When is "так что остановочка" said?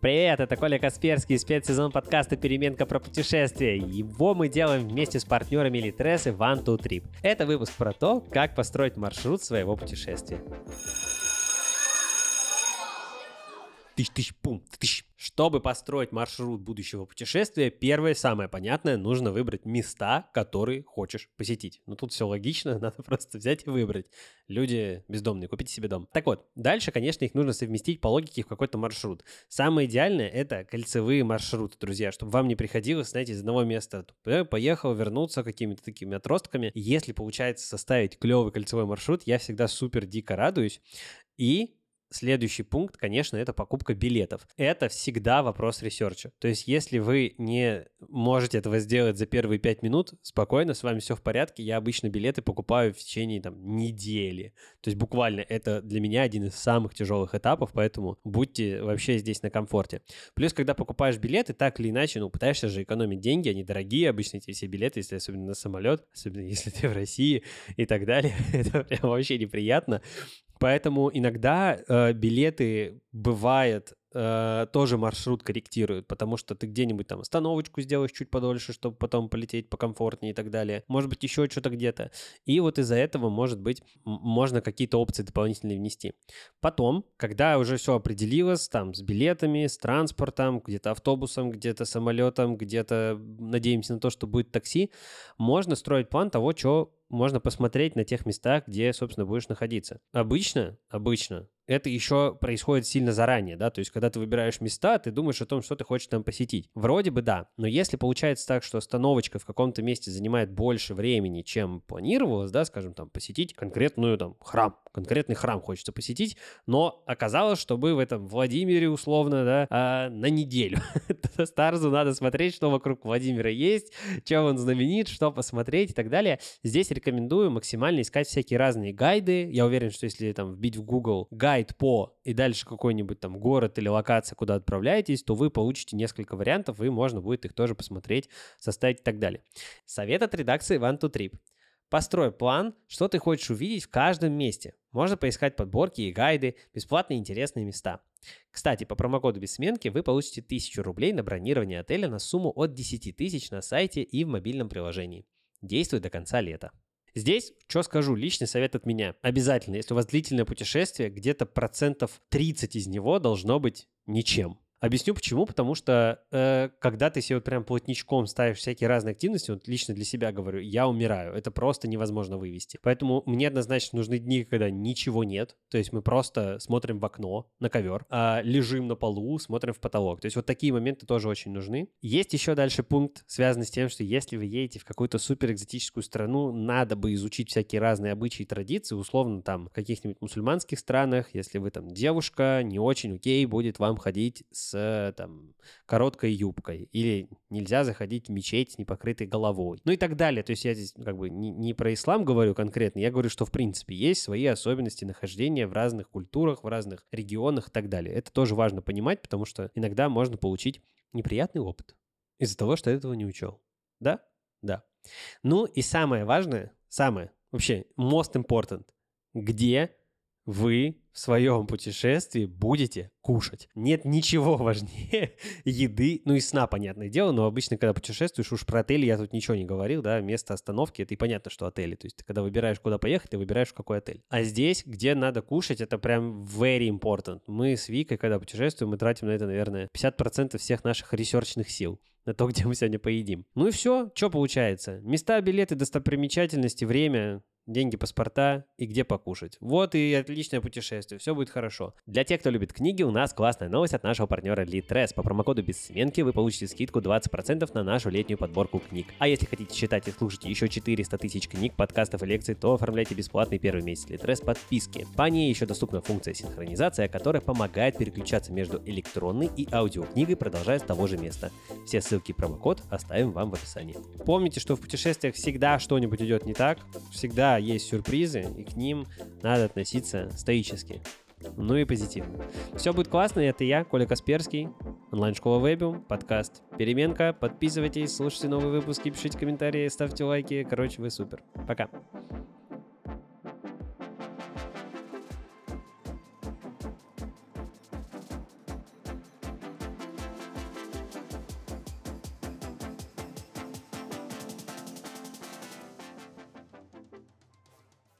108.46-109.38